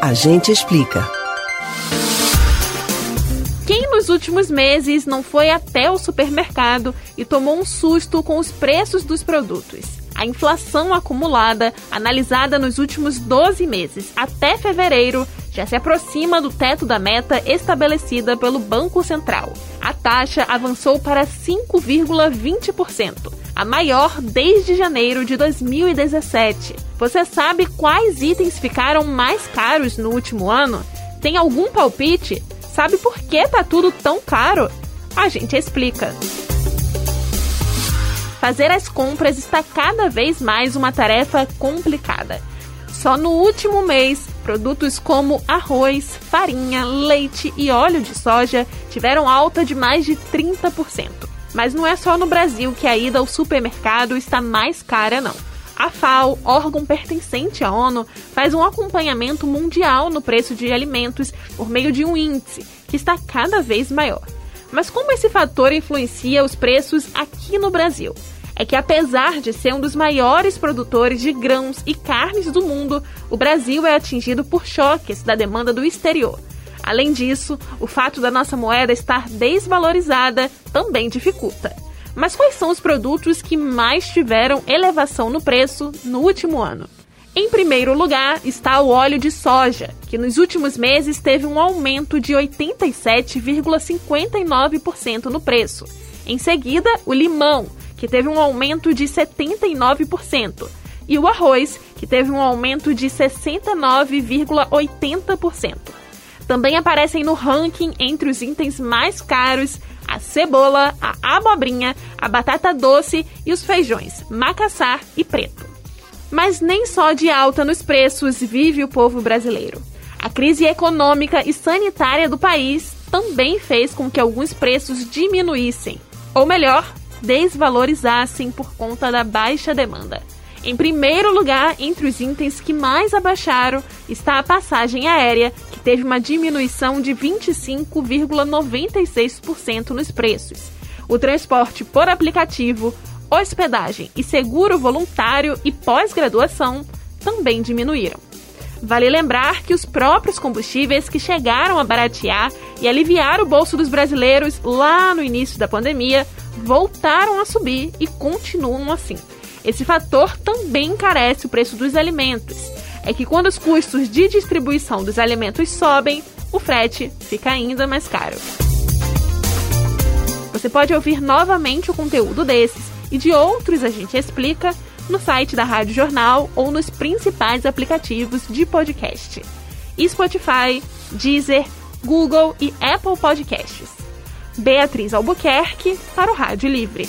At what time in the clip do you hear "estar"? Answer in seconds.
78.94-79.28